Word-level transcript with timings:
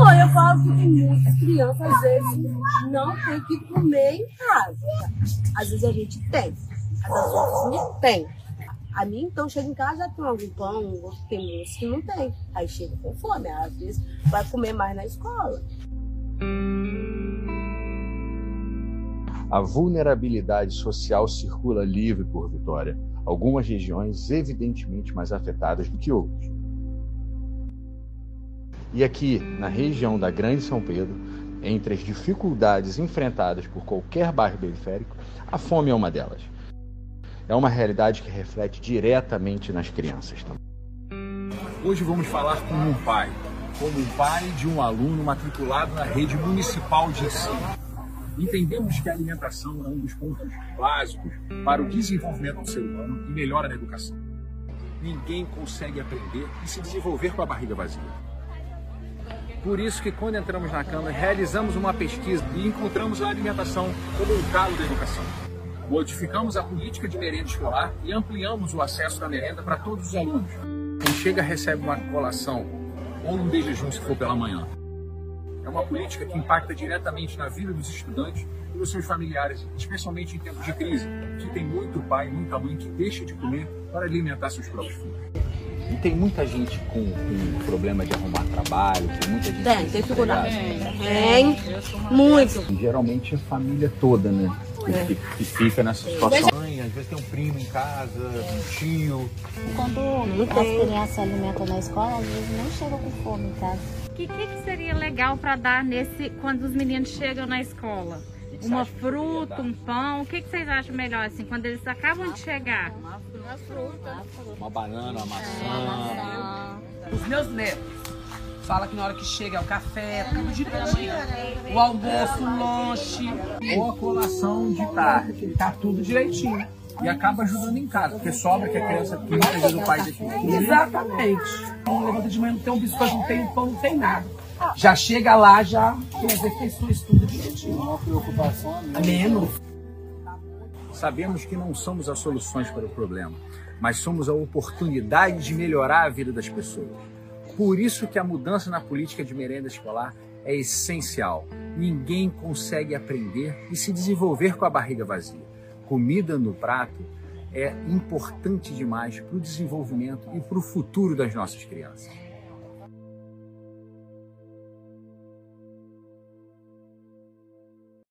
falou, 0.00 0.20
eu 0.20 0.28
falo 0.28 0.62
que 0.62 0.68
tem 0.76 0.90
muitas 0.90 1.34
crianças, 1.38 1.80
às 1.80 2.00
vezes, 2.00 2.56
não 2.90 3.24
tem 3.24 3.44
que 3.44 3.58
comer 3.66 4.14
em 4.14 4.26
casa. 4.36 4.78
Às 5.56 5.68
vezes 5.68 5.84
a 5.84 5.92
gente 5.92 6.30
tem, 6.30 6.54
às 7.04 7.32
vezes 7.32 7.70
não 7.70 7.94
tem. 8.00 8.26
A 8.94 9.04
mim, 9.04 9.22
então, 9.22 9.48
chega 9.48 9.68
em 9.68 9.74
casa, 9.74 9.98
já 9.98 10.08
tem 10.08 10.24
algum 10.24 10.50
pão, 10.50 11.10
tem 11.28 11.38
muitos 11.38 11.76
que 11.76 11.86
não 11.86 12.02
tem. 12.02 12.34
Aí 12.54 12.66
chega 12.66 12.96
com 12.96 13.14
fome, 13.14 13.48
às 13.48 13.72
vezes 13.76 14.02
vai 14.30 14.44
comer 14.46 14.72
mais 14.72 14.96
na 14.96 15.04
escola. 15.04 15.62
A 19.50 19.60
vulnerabilidade 19.60 20.74
social 20.74 21.28
circula 21.28 21.84
livre 21.84 22.24
por 22.24 22.48
Vitória, 22.48 22.98
algumas 23.24 23.66
regiões 23.66 24.30
evidentemente 24.30 25.14
mais 25.14 25.32
afetadas 25.32 25.88
do 25.88 25.98
que 25.98 26.10
outras. 26.10 26.59
E 28.92 29.04
aqui, 29.04 29.38
na 29.38 29.68
região 29.68 30.18
da 30.18 30.30
Grande 30.30 30.62
São 30.62 30.80
Pedro, 30.80 31.14
entre 31.62 31.94
as 31.94 32.00
dificuldades 32.00 32.98
enfrentadas 32.98 33.66
por 33.66 33.84
qualquer 33.84 34.32
bairro 34.32 34.58
periférico, 34.58 35.16
a 35.50 35.56
fome 35.56 35.90
é 35.90 35.94
uma 35.94 36.10
delas. 36.10 36.42
É 37.48 37.54
uma 37.54 37.68
realidade 37.68 38.22
que 38.22 38.30
reflete 38.30 38.80
diretamente 38.80 39.72
nas 39.72 39.88
crianças 39.90 40.42
também. 40.42 40.58
Hoje 41.84 42.02
vamos 42.02 42.26
falar 42.26 42.60
com 42.62 42.74
um 42.74 42.94
pai, 43.04 43.30
como 43.78 43.96
um 43.96 44.06
pai 44.16 44.48
de 44.52 44.66
um 44.66 44.82
aluno 44.82 45.22
matriculado 45.22 45.94
na 45.94 46.04
rede 46.04 46.36
municipal 46.36 47.12
de 47.12 47.24
ensino. 47.24 47.80
Entendemos 48.38 48.98
que 49.00 49.08
a 49.08 49.12
alimentação 49.12 49.84
é 49.84 49.88
um 49.88 49.98
dos 49.98 50.14
pontos 50.14 50.48
básicos 50.76 51.32
para 51.64 51.80
o 51.80 51.88
desenvolvimento 51.88 52.60
do 52.60 52.68
ser 52.68 52.80
humano 52.80 53.28
e 53.28 53.30
melhora 53.30 53.68
na 53.68 53.74
educação. 53.74 54.16
Ninguém 55.00 55.46
consegue 55.46 56.00
aprender 56.00 56.48
e 56.64 56.68
se 56.68 56.80
desenvolver 56.80 57.32
com 57.34 57.42
a 57.42 57.46
barriga 57.46 57.74
vazia. 57.74 58.29
Por 59.62 59.78
isso 59.78 60.02
que 60.02 60.10
quando 60.10 60.36
entramos 60.36 60.72
na 60.72 60.82
Câmara, 60.82 61.12
realizamos 61.12 61.76
uma 61.76 61.92
pesquisa 61.92 62.42
e 62.56 62.66
encontramos 62.66 63.20
a 63.20 63.28
alimentação 63.28 63.90
como 64.16 64.34
um 64.34 64.42
calo 64.50 64.74
da 64.74 64.84
educação. 64.84 65.22
Modificamos 65.88 66.56
a 66.56 66.62
política 66.62 67.06
de 67.06 67.18
merenda 67.18 67.44
escolar 67.44 67.92
e 68.02 68.10
ampliamos 68.10 68.72
o 68.72 68.80
acesso 68.80 69.20
da 69.20 69.28
merenda 69.28 69.62
para 69.62 69.76
todos 69.76 70.08
os 70.08 70.16
alunos. 70.16 70.50
Quem 71.04 71.14
chega 71.14 71.42
recebe 71.42 71.82
uma 71.82 71.96
colação 71.96 72.64
ou 73.22 73.34
um 73.34 73.48
de 73.50 73.60
jejum 73.60 73.92
se 73.92 74.00
for 74.00 74.16
pela 74.16 74.34
manhã. 74.34 74.66
É 75.62 75.68
uma 75.68 75.82
política 75.82 76.24
que 76.24 76.38
impacta 76.38 76.74
diretamente 76.74 77.36
na 77.36 77.48
vida 77.48 77.70
dos 77.70 77.90
estudantes 77.90 78.46
e 78.74 78.78
dos 78.78 78.90
seus 78.90 79.04
familiares, 79.04 79.66
especialmente 79.76 80.36
em 80.36 80.38
tempos 80.38 80.64
de 80.64 80.72
crise, 80.72 81.06
que 81.38 81.50
tem 81.50 81.66
muito 81.66 82.00
pai 82.00 82.28
e 82.28 82.30
muita 82.30 82.58
mãe 82.58 82.78
que 82.78 82.88
deixa 82.88 83.26
de 83.26 83.34
comer 83.34 83.66
para 83.92 84.06
alimentar 84.06 84.48
seus 84.48 84.68
próprios 84.68 84.94
filhos. 84.94 85.49
E 85.90 85.96
tem 85.96 86.14
muita 86.14 86.46
gente 86.46 86.78
com, 86.88 87.04
com 87.04 87.64
problema 87.64 88.06
de 88.06 88.14
arrumar 88.14 88.44
trabalho, 88.44 89.08
tem 89.20 89.30
muita 89.30 89.46
gente 89.46 89.62
Tem, 89.62 89.90
tem 89.90 90.00
dificuldade. 90.02 90.56
Tem, 90.98 91.56
muito. 92.10 92.80
Geralmente 92.80 93.34
a 93.34 93.38
família 93.38 93.92
toda, 94.00 94.30
né? 94.30 94.50
Que, 95.06 95.14
que 95.14 95.44
fica 95.44 95.82
nessa 95.82 96.08
situação. 96.08 96.48
Mãe, 96.54 96.80
às 96.80 96.92
vezes 96.92 97.08
tem 97.08 97.18
um 97.18 97.22
primo 97.22 97.58
em 97.58 97.64
casa, 97.66 98.18
um 98.18 98.78
tio. 98.78 99.30
Quando 99.76 100.00
as 100.42 100.86
crianças 100.86 101.14
se 101.14 101.20
alimentam 101.20 101.66
na 101.66 101.78
escola, 101.78 102.18
às 102.18 102.26
vezes 102.26 102.56
não 102.56 102.70
chegam 102.70 102.98
com 102.98 103.10
fome 103.22 103.48
em 103.48 103.52
casa. 103.60 103.80
O 104.08 104.14
que, 104.14 104.26
que, 104.26 104.46
que 104.46 104.64
seria 104.64 104.94
legal 104.94 105.36
para 105.36 105.56
dar 105.56 105.84
nesse 105.84 106.30
quando 106.40 106.64
os 106.64 106.72
meninos 106.72 107.10
chegam 107.10 107.46
na 107.46 107.60
escola? 107.60 108.22
Uma 108.62 108.84
fruta, 108.84 109.62
um 109.62 109.72
pão, 109.72 110.22
o 110.22 110.26
que, 110.26 110.42
que 110.42 110.50
vocês 110.50 110.68
acham 110.68 110.94
melhor 110.94 111.26
assim, 111.26 111.44
quando 111.44 111.66
eles 111.66 111.86
acabam 111.86 112.32
de 112.32 112.40
chegar? 112.40 112.92
Uma 114.58 114.70
banana, 114.70 115.22
uma 115.22 115.26
maçã. 115.26 116.78
Os 117.12 117.26
meus 117.26 117.48
netos 117.48 118.00
falam 118.70 118.86
que 118.86 118.94
na 118.94 119.04
hora 119.04 119.14
que 119.14 119.24
chega 119.24 119.58
é 119.58 119.60
o 119.60 119.64
café, 119.64 120.24
tudo 120.24 120.52
direitinho. 120.52 121.12
O 121.74 121.78
almoço, 121.78 122.44
o 122.44 122.58
lanche. 122.58 123.28
Ou 123.76 123.90
a 123.90 123.96
colação 123.96 124.72
de 124.72 124.86
tarde, 124.92 125.54
tá 125.58 125.72
tudo 125.72 126.02
direitinho. 126.02 126.64
E 127.02 127.08
acaba 127.08 127.44
ajudando 127.44 127.78
em 127.78 127.88
casa, 127.88 128.14
porque 128.14 128.30
sobra 128.30 128.68
que 128.68 128.76
a 128.76 128.86
criança, 128.86 129.16
que 129.16 129.30
muitas 129.30 129.62
vezes 129.62 129.74
o 129.74 129.82
pai 129.84 130.02
deixa. 130.02 130.24
Exatamente. 130.24 131.50
Então, 131.80 132.04
levanta 132.04 132.28
de 132.28 132.38
manhã, 132.38 132.52
não 132.52 132.60
tem 132.60 132.72
um 132.72 132.78
biscoito, 132.78 133.14
não 133.14 133.26
tem 133.26 133.40
um 133.40 133.46
pão, 133.48 133.66
não 133.66 133.76
tem 133.76 133.96
nada. 133.96 134.26
Já 134.76 134.94
chega 134.94 135.34
lá, 135.36 135.62
já 135.62 135.96
tem 136.20 136.26
as 136.26 136.40
refeições, 136.40 137.02
tudo 137.02 137.26
direitinho. 137.26 137.76
Uma 137.76 137.98
preocupação 137.98 138.82
menos. 139.04 139.60
Sabemos 140.92 141.44
que 141.44 141.56
não 141.56 141.74
somos 141.74 142.08
as 142.08 142.18
soluções 142.18 142.70
para 142.70 142.84
o 142.84 142.88
problema, 142.88 143.34
mas 143.80 143.96
somos 143.96 144.28
a 144.28 144.34
oportunidade 144.34 145.44
de 145.44 145.54
melhorar 145.54 146.04
a 146.04 146.08
vida 146.10 146.32
das 146.32 146.48
pessoas. 146.48 146.88
Por 147.56 147.78
isso 147.78 148.06
que 148.06 148.18
a 148.18 148.24
mudança 148.24 148.70
na 148.70 148.80
política 148.80 149.24
de 149.24 149.34
merenda 149.34 149.68
escolar 149.68 150.14
é 150.44 150.54
essencial. 150.54 151.46
Ninguém 151.76 152.28
consegue 152.28 152.94
aprender 152.94 153.56
e 153.70 153.76
se 153.76 153.92
desenvolver 153.92 154.56
com 154.56 154.64
a 154.64 154.70
barriga 154.70 155.04
vazia. 155.04 155.40
Comida 155.86 156.38
no 156.38 156.52
prato 156.52 157.04
é 157.52 157.74
importante 157.88 158.74
demais 158.74 159.20
para 159.20 159.36
o 159.36 159.40
desenvolvimento 159.40 160.28
e 160.34 160.40
para 160.40 160.58
o 160.58 160.62
futuro 160.62 161.16
das 161.16 161.34
nossas 161.34 161.64
crianças. 161.64 162.10